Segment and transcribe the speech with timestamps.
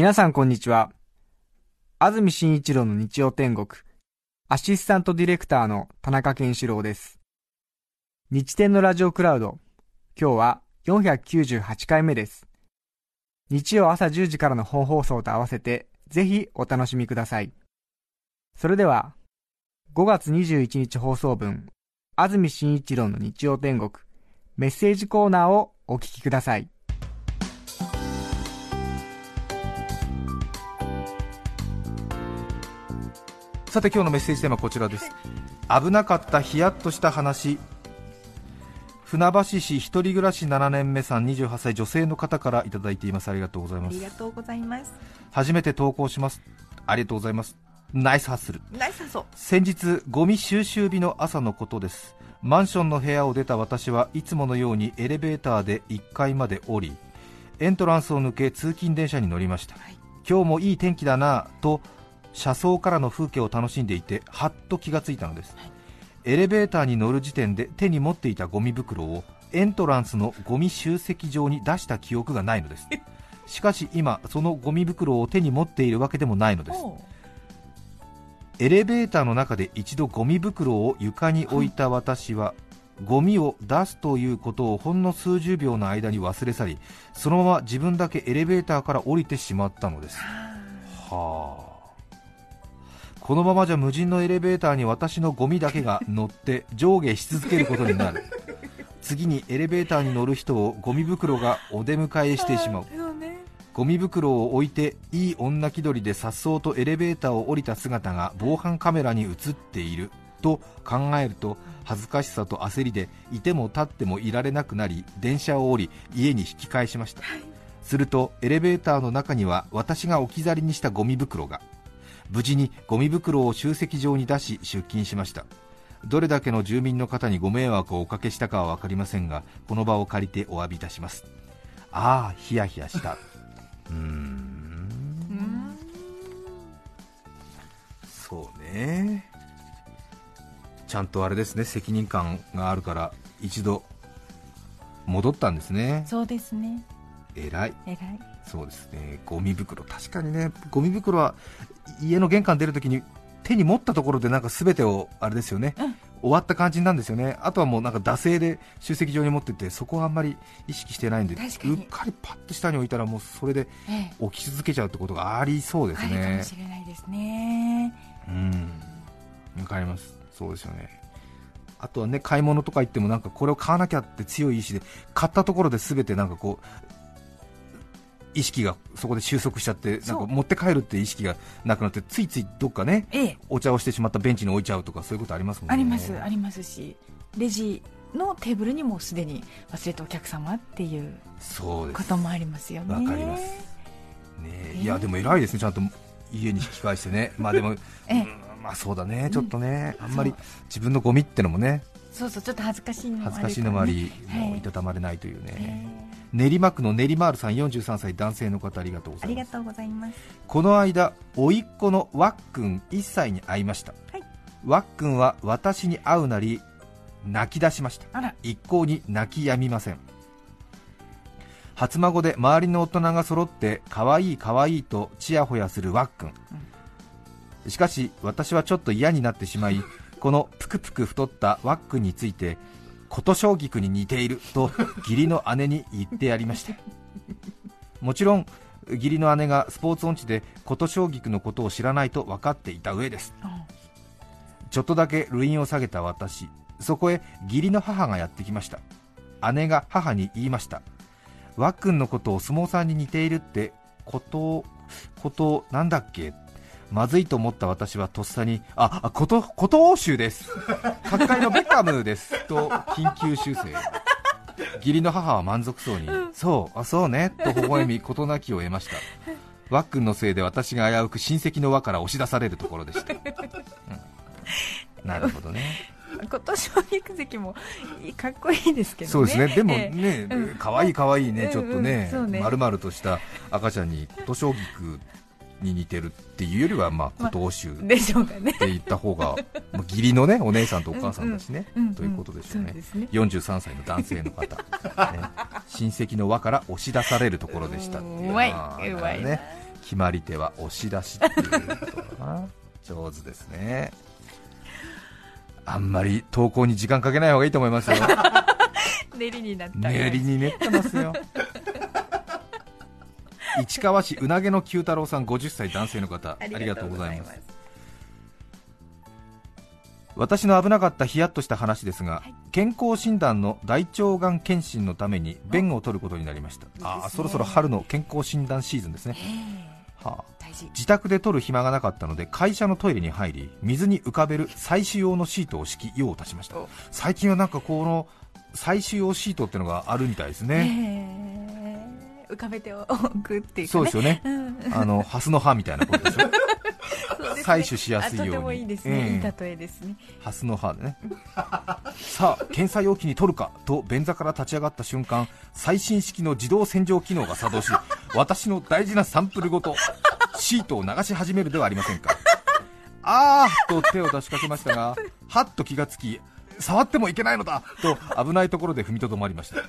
[0.00, 0.92] 皆さんこんにちは。
[1.98, 3.66] 安住紳一郎の日曜天国、
[4.48, 7.18] アシスタントディレクターの田中健志郎です。
[8.30, 9.58] 日天のラジオクラウド、
[10.16, 12.46] 今日は498回目です。
[13.50, 17.52] 日曜朝10時からの本放送と合わせて、ぜひお楽しみください。
[18.56, 19.16] それでは、
[19.96, 21.66] 5月21日放送分、
[22.14, 23.90] 安住紳一郎の日曜天国、
[24.56, 26.70] メッセージコーナーをお聞きください。
[33.78, 35.08] さて今日のメッセージテーマはこちらです。
[35.68, 37.60] 危なかったヒヤッとした話。
[39.04, 43.30] 船橋市一人暮らし7年目さん28歳女性の方からいただいています。
[43.30, 43.94] ありがとうございます。
[43.94, 44.92] ありがとうございます。
[45.30, 46.42] 初めて投稿します。
[46.86, 47.56] ありがとうございます。
[47.92, 48.60] ナイスハッスル。
[48.76, 49.24] ナイスハッスル。
[49.36, 52.16] 先日ゴミ収集日の朝のことです。
[52.42, 56.96] マンションの部屋を出た私はいつものようにエレベーターで1階まで降り
[57.60, 59.96] エントランスを抜け通勤電車に乗りました、はい、
[60.28, 61.80] 今日もいい天気だなと
[62.32, 65.70] 車窓からの風景を楽しんでいてはっと気がついたのです、はい、
[66.24, 72.86] エレベーターに乗る時点で手に持っていたゴミ袋をエントランスのゴミ集積場に出した記憶がないのです。
[73.46, 76.78] しかし今そのゴミ袋を手に持っているわけでもないのです。
[78.58, 82.54] エレベーターの中で一度ゴミ袋を床に置いた私は、
[83.04, 86.78] ゴミを出すということをほんの数十秒の間に忘れ去り
[87.12, 90.18] そのまま自分だけエレベーターから降りてしまったのです。
[91.08, 91.67] はあ
[93.28, 98.24] このままじゃ無人のエレベーターに私のゴミだけが乗って上下し続けることになる。
[99.02, 102.86] 次にエレベーターに乗る人をゴミ袋がお出迎えしてしまう。
[103.74, 110.10] ゴミ袋を置いていい女気取りで颯爽とエレベーターを降りた姿が防犯カメラに映っている。
[110.40, 117.22] と考えると恥ずかしさと焦りでいても立ってもいられなくなり電車を降り家に引き返しました、
[117.82, 121.60] するとエレベーターの中には私が置き去りにしたゴミ袋が
[122.30, 125.46] 無事にゴミ袋を集積場に出し出勤しました。
[126.04, 131.24] どれだけの住民の方にご迷惑をおかけしたかは分かりませんがこの場を借りてお詫びいたします。
[131.90, 133.16] ああヒヤヒヤした。
[133.90, 134.48] うーん。
[138.28, 139.24] そうね。
[140.86, 141.64] ちゃんとあれですね。
[141.64, 143.84] 責任感があるから一度
[145.06, 146.04] 戻ったんですね。
[146.06, 146.84] そうですね。
[147.34, 147.74] 偉い。
[147.86, 147.98] 偉い。
[148.46, 149.20] そうですね。
[149.24, 149.82] ゴミ袋。
[149.84, 150.52] 確かにね。
[150.70, 151.34] ゴミ袋は
[152.00, 153.02] 家の玄関出るときに
[153.42, 157.38] 手に持ったところでなんか全てをあれですよね、うん、終わった感じなんですよね。
[157.40, 163.68] あとはもうなんか惰性で集積場に持っててそこはあんまり意識してないんでうっかりパッと下に置いたらもうそれで
[164.18, 167.94] 置き続けちゃうってことがありそうですね、ええ、かもしれないですね。
[168.28, 168.70] うん。
[169.60, 170.14] わかります。
[170.36, 171.00] そうですよね。
[171.80, 174.82] あとはね買い物とか行ってもなんかこれを買わなきゃって強い意志で
[175.14, 176.87] 買ったところで全てなんかこう
[178.34, 185.74] 意識がそこで収束しちゃってなんか持って帰るって意識がなくなってついついどっかね、ええ、お茶をしてしまったベンチに置いちゃうとかそういうことありますもんね。
[185.74, 186.96] ありますありますし
[187.36, 187.82] レジ
[188.14, 191.14] のテーブルにもすでに忘れたお客様っていう
[191.92, 192.94] こともありますよね。
[192.94, 193.42] わかります。
[194.42, 195.80] ね、いやでも偉いですねちゃんと
[196.32, 197.32] 家に引き返してね。
[197.38, 197.72] まあでも、
[198.06, 198.26] ええ、
[198.62, 200.02] まあそうだねちょっとね、う。
[200.02, 200.34] ん、あんまり
[200.66, 209.40] 自分のゴミってのもねそうそうちょっと恥ずかしいのもある、ね、恥ずかしいのもあり、もういたたまれないというね、練馬区の練馬ールさん43歳男性の方ありがとうございます。
[209.40, 210.14] ありがとうございます。
[210.46, 214.22] この間甥っ子のわっくん1歳に会いました、はい、
[214.66, 216.60] わっくんは私に会うなり
[217.26, 218.34] 泣き出しました。
[218.42, 219.98] 一向に泣き止みません。
[221.78, 226.32] 初孫で周りの大人が揃って可愛い可愛いとちやほやするわっくん、
[227.64, 229.80] うん、しかし私はちょっと嫌になってしまい
[230.18, 232.58] このぷくぷく太ったワックンについて
[233.08, 236.74] 琴将棋に似ていると義理の姉に言ってやりました。
[238.00, 238.46] もちろん
[238.88, 243.34] 義理の姉がスポーツ音痴で琴将棋のことを知らないと分かっていた上です、
[244.70, 246.48] ちょっとだけ類を下げた私
[246.80, 248.78] そこへ義理の母がやってきました。
[249.52, 250.82] 姉が母に言いました。
[251.56, 253.72] わっくんのことを相撲さんに似ているって
[254.04, 254.64] こと
[255.20, 256.32] ことなんだっけ
[256.90, 260.50] まずいと思った私はとっさに、あ、あこと、こと欧州です。
[261.04, 262.46] 各界のベカムです。
[262.46, 263.74] と、緊急修正。
[264.78, 268.96] 義理の母は満足そうに、うん、そう、あ、そうね、と微笑み、事なきを得ました。
[269.70, 273.14] わっくんのせいで私が危うく親戚の輪から押し出されるところでした。
[273.14, 275.92] うん、なるほどね。
[276.28, 277.54] 今年は育関も
[278.16, 279.12] かっこいいですけどね。
[279.12, 279.48] そうですね。
[279.48, 283.20] でもね、可、愛、い可愛いね、ちょっとね、まるまるとした
[283.50, 285.00] 赤ちゃんに琴将菊
[285.62, 288.52] に似てるっていうよりは、まあ、古藤州でしょうかね。
[288.52, 289.36] って言った方が、
[289.72, 291.66] まあ、義理のね お姉さんとお母さんだしね、
[291.96, 292.74] ということでしょうね。
[292.94, 295.20] うね43歳の男性の方、ね、
[295.68, 299.40] 親戚の輪から押し出されるところでしたっていううまい、うまいね
[299.82, 302.46] 決まり手は押し出しっていうことな。
[302.84, 303.92] 上手ですね。
[305.66, 307.96] あんまり投稿に時間かけない方がいいと思いますよ。
[309.18, 311.12] 練りになった練りに練ってますよ
[313.62, 317.58] 市川市うなげの九太郎さん50歳男性の方ありがとうございます。
[320.18, 326.66] 私の危なかったヒヤッとした話ですが、はい、健康診断の大腸がん検診のために便を取ることになりました。
[326.82, 329.16] ああそろそろ春の健康診断シーズンですね。
[330.02, 330.44] はあ、
[330.74, 336.56] 自宅で取る暇がなかったので会社のトイレに入り水に浮かべる採取用のシートを敷き用を足しました。
[336.90, 338.08] 最近はなんかこの
[338.54, 341.17] 採取用シートっていうのがあるみたいですね
[342.30, 342.84] 浮かべてお
[343.22, 346.30] くっていう、ね、そうですよね、うん、あのハスの葉みたいなことでしょ。
[347.44, 348.32] 採取しやすいように。
[348.32, 349.96] とてもいいですね、えー、いい例えですね。
[350.20, 350.98] ハスの葉でね。
[351.96, 357.70] さあ検査容器に取るかと便座から立ち上がった瞬間最新式の自動洗浄機能が作動し
[358.14, 359.74] 私の大事なサンプルごと
[360.36, 362.16] シートを流し始めるではありませんか。
[363.02, 364.94] あーと手を出しかけましたが
[365.28, 366.20] はっと気がつき
[366.58, 369.62] 触ってもいけないのだと危ないところで踏みとどまりました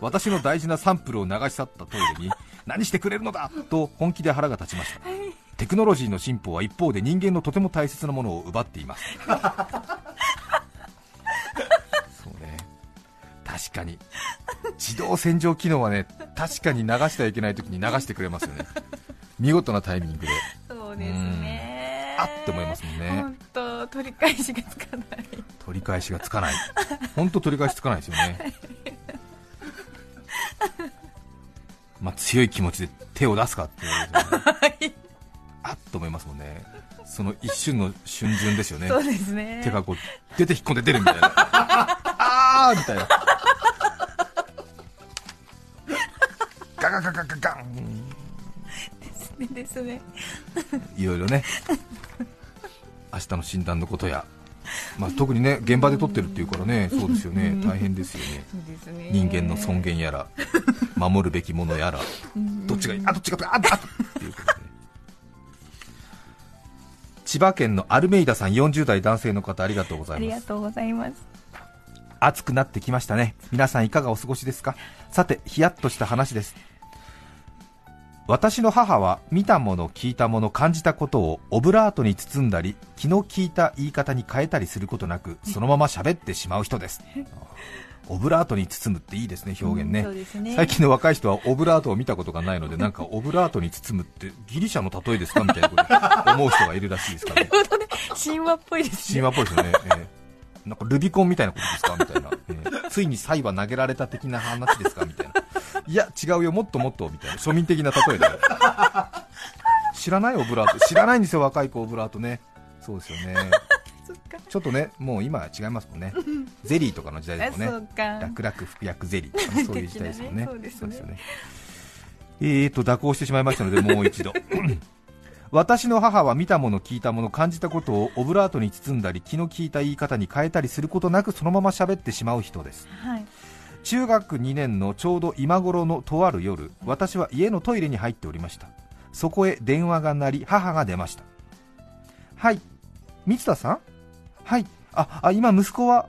[0.00, 2.30] 私の大事なサンプルを流し去ったトイレに
[2.66, 5.00] 何してくれるのだと本気で腹が立ちました。
[5.56, 9.04] テクノロジーの進歩は一方で人間のとても大切なものを奪っています。
[12.22, 12.56] そうね。
[13.44, 13.98] 確かに。
[14.78, 16.06] 自動洗浄機能はね
[16.36, 18.66] 確かに流してはいけない時に流してくれますよね。
[19.38, 20.28] 見事なタイミングで。
[20.68, 22.16] そうですね。
[22.18, 23.10] あって思いますもんね。
[23.22, 25.08] 本当取り返しがつかない。
[25.64, 26.54] 取り返しがつかない。
[27.14, 28.54] 本当取り返しつかないですよね
[32.04, 34.94] まあ強い気持ちで手を出すかって言われて、ね、
[35.62, 36.62] あっと思いますもんね。
[37.06, 38.88] その一瞬の瞬順ですよね。
[38.88, 39.62] そうですね。
[39.64, 39.96] 手がこう
[40.36, 41.32] 出て引っ込んで出るみたいな。
[41.34, 43.08] あーみたいな。
[46.76, 47.74] ガガガガガガン。
[49.00, 50.02] ですねですね。
[50.98, 51.42] いろいろね。
[53.12, 54.26] 明日の診断のことや。
[54.98, 58.44] まあ、特にね現場で撮ってるっていうからね、そうですよね、大変ですよね、
[59.12, 60.26] 人間の尊厳やら、
[61.08, 61.98] 守るべきものやら、
[62.66, 64.52] どっちがいい、あどっちがあっあっっていうことで、
[67.24, 70.32] 千葉県のアルメイダさん40代男性の方ありがとうございます。
[70.32, 71.12] ありがとうございます。
[72.20, 73.34] 暑くなってきましたね。
[73.52, 74.76] 皆さんいかがお過ごしですか？
[75.10, 76.54] さてヒヤッとした話です。
[78.26, 87.02] 私の母は見たもの聞いたもの感じたことをオブラートに包んだり気の利いた言い方に変えたりすることなくそのまま喋ってしまう人です
[88.08, 90.00] オブラートに包むっていいですね、表現ね。
[90.00, 97.42] うんね、最近の若い人はオブラートを見たことがないので、なんかオブラートに包むってギリシャの例えですかみたいなこと思う人がいるらしいですから。
[97.44, 97.84] ね、ね。
[98.22, 105.32] 神話っぽいですね、神話っぽいですよね、えー、なんかルビコンみたいなことですかみたいな、えー、ついにサイは投げられた的な話ですかみたいな、
[105.86, 108.26] いや、違うよ、もっともっとみたいな、庶民的な例えで、
[109.94, 112.40] 知らないオブラート、知らないんですよ、若い子、オブラートね、
[112.80, 113.50] そうですよね。
[114.54, 116.14] ちょっとね、もう今は違いますもんね、
[116.62, 119.32] ゼリーとかの時代ですもんね、楽々服薬ゼリー。
[119.32, 121.18] とか、そういう時代ですもんね、 そうですね。
[122.40, 124.32] えーと、蛇行してしまいましたので、もう一度。
[125.50, 133.24] 私の母は見たもの、聞いたもの、感じたことをオブラートに包んだり気の利いた言い方に変えたりすることなくそのまま喋ってしまう人です、はい、
[133.82, 138.68] 中学2年のちょうど今頃のとある夜私は家のトイレに入っておりました。
[139.12, 141.24] そこへ電話が鳴り母が出ました。
[142.36, 142.60] はい。
[143.26, 143.93] 三田さん？
[144.44, 144.66] はい。
[144.92, 146.08] ああ今息子は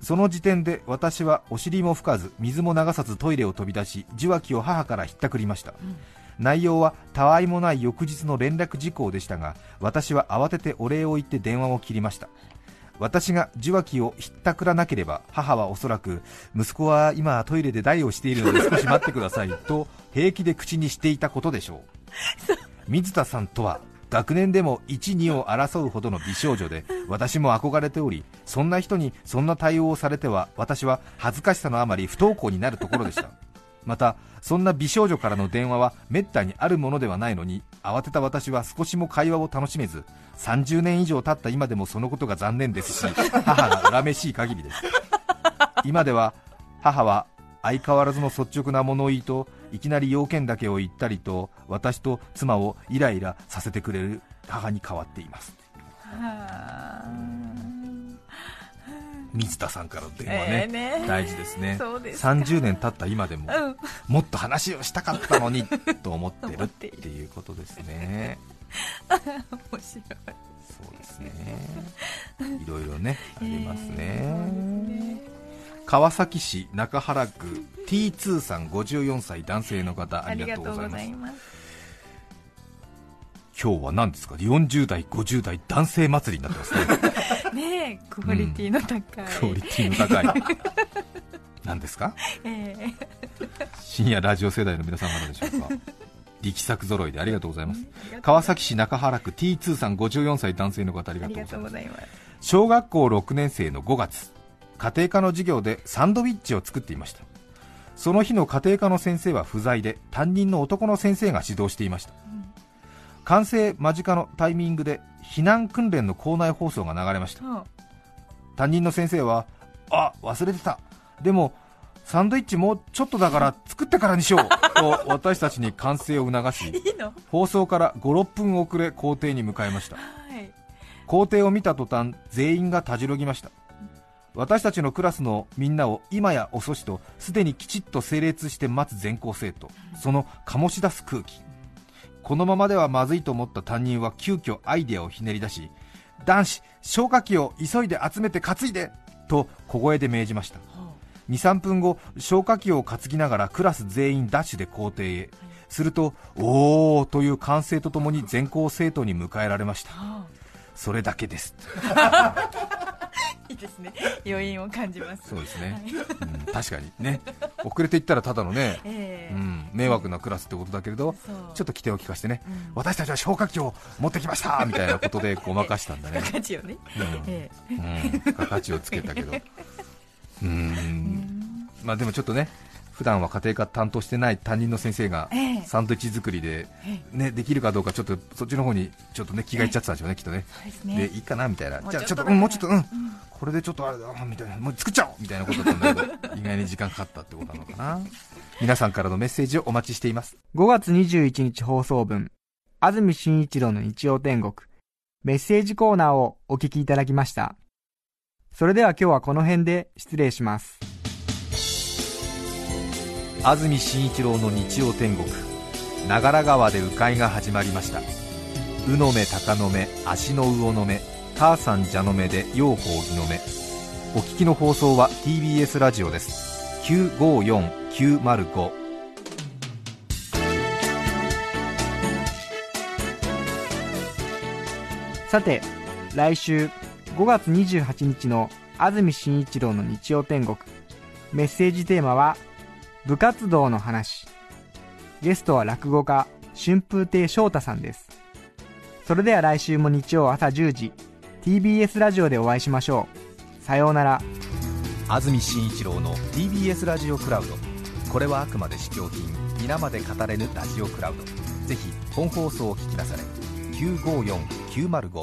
[0.00, 5.96] その時点で私はお尻も拭かず水も流さずトイレを飛び出し受話器を母からひったくりました、うん、
[6.38, 12.28] 内容はたわいもない翌日の連絡事項でしたが私は慌ててお礼を言って電話を切りました。
[12.98, 16.22] 私が受話器をひったくらなければ母はおそらく
[16.56, 21.80] 息子は今トイレで台をしているので少し待ってくださいと平気で口にしていたことでしょう。
[22.88, 33.30] 水田さんとは学年でも1、2を争うほどの美少女で私も憧れておりそんな人にそんな対応をされては私は恥ずかしさのあまり不登校になるところでした。
[33.84, 40.04] またそんな美少女からの電話はめったにあるものではないのに慌てた私は少しも会話を楽しめず
[40.38, 43.06] 30年以上経った今でもそのことが残念ですし
[43.44, 44.82] 母が恨めしい限りです。
[45.84, 46.34] 今では
[46.80, 47.26] 母は
[47.62, 55.54] 相変わらずの率直な物言いといきなり要件だけを言ったりと私と妻をイライラさせてくれる母に変わっています。
[59.32, 60.68] 水田さんからの電話ね。
[60.68, 61.04] えー、ね。
[61.06, 61.78] 大事ですね。
[62.02, 63.76] です30年経った今でも、うん、
[64.08, 65.64] もっと話をしたかったのに
[66.02, 68.38] と思ってるっていうことですね。
[69.10, 69.80] 面白い。
[69.80, 71.32] そうですね。
[72.64, 73.96] いろいろねありますね。
[73.98, 75.15] えー
[75.86, 81.56] 川崎市中原区 T2 さん54歳男性の方ありがとうございます。
[83.58, 87.62] 今日は何ですか？40代50代男性祭りになってますね。
[87.94, 90.42] ねクオリティの高い、うん、クオリティの高い。
[91.64, 92.14] 何ですか、
[92.44, 95.68] えー、深夜ラジオ世代の皆さん方でしょうか。
[96.42, 97.80] 力作揃いでありがとうございます、
[98.22, 102.06] 川崎市中原区 T2 さん54歳男性の方ありがとうございます。
[102.40, 104.35] 小学校6年生の5月
[104.76, 107.26] 家庭科の授業でサンドイッチを作っていました。
[107.96, 112.44] その日の家庭科の先生は不在で担任の男の先生が指導していました、うん、
[113.24, 117.62] 完成間近のタイミングで避難訓練の校内放送が流れました、うん、
[118.54, 119.46] 担任の先生は
[119.90, 120.78] あ忘れてた。
[121.22, 121.54] でも
[122.04, 126.72] サンドイッチもうちょっとだから作ってからにしようと私たちに完成を促し
[127.32, 130.02] 放送から56分遅れ校庭に向かいました、は
[130.38, 130.50] い、
[131.06, 133.50] 校庭を見た途端全員がたじろぎました
[134.36, 141.40] 私たちのクラスのみんなを今や遅しとすでにきちっと整列して待つ全校生徒その醸し出す空気。
[142.22, 145.70] このままではまずいと思った担任は急遽アイデアをひねり出し
[146.24, 148.90] 男子消火器を急いで集めて担いで
[149.28, 150.58] と小声で命じました。
[151.30, 155.30] 23分後消火器を担ぎながらクラス全員ダッシュで校庭へ。
[155.68, 159.90] するとおおという歓声とともに全校生徒に迎えられました。
[160.74, 161.54] それだけです。
[163.48, 163.92] いいですね。
[164.26, 165.28] 余韻を感じます。
[165.28, 165.82] そうですね、
[166.46, 167.20] うん、確かにね。
[167.64, 176.22] 遅れていったらただのね、えー、うん、迷惑なクラスってことだけれどちょっと規定を聞かせてね、うん、私たちは消火器を持ってきましたみたいなことでごまかしたんだね。
[176.32, 176.76] カチをね、
[178.26, 179.32] うん、カチをつけたけど。
[180.42, 181.68] うん。
[181.82, 182.48] まあでもちょっとね
[182.96, 185.28] 普段は家庭科担当してない担任の先生が
[185.66, 186.66] サンドイッチ作りで、
[187.12, 190.46] ね、できるかどうかちょっとそっちの方にちょっとね気がいっちゃってたんでしょうね、きっとね。
[190.86, 191.82] でいいかなみたいな。
[191.82, 192.84] じゃあちょっとうんもうちょっとうん。
[193.28, 194.56] これでちょっとあれだみたいな。
[194.56, 198.00] もう作っちゃおうみたいなことだったんだけど意外に時間かかったってことなのかな。
[198.62, 200.38] 皆さんからのメッセージをお待ちしています。
[200.54, 202.30] 5月21日放送分。
[202.80, 204.54] 安住紳一郎の日曜天国。
[205.22, 207.56] メッセージコーナーをお聞きいただきました。
[208.56, 210.95] それでは今日はこの辺で失礼します
[213.48, 215.24] 安住紳一郎の日曜天国
[216.08, 218.00] 長良川で鵜飼が始まりました
[218.90, 221.00] 「鵜の目鷹の目足の魚の目
[221.38, 223.36] 母さん蛇の目で養蜂義の目」
[224.18, 226.82] お聞きの放送は TBS ラジオです。
[226.86, 228.72] 954905
[235.28, 235.62] さて
[236.16, 236.68] 来週
[237.16, 240.58] 5月28日の安住紳一郎の日曜天国。
[241.32, 242.36] メッセージテーマは
[243.06, 244.26] 部活動の話。
[245.22, 248.08] ゲストは落語家春風亭昇太さんです。
[249.04, 250.92] それでは来週も日曜朝10時
[251.42, 253.06] TBS ラジオでお会いしましょ
[253.60, 253.64] う。
[253.64, 254.20] さようなら。
[255.08, 257.54] 安住紳一郎の TBS ラジオクラウド。
[258.12, 259.24] これはあくまで試供品
[259.60, 261.22] 皆まで語れぬラジオクラウド。
[261.68, 263.22] ぜひ本放送を聞きなされ
[263.76, 265.22] 954905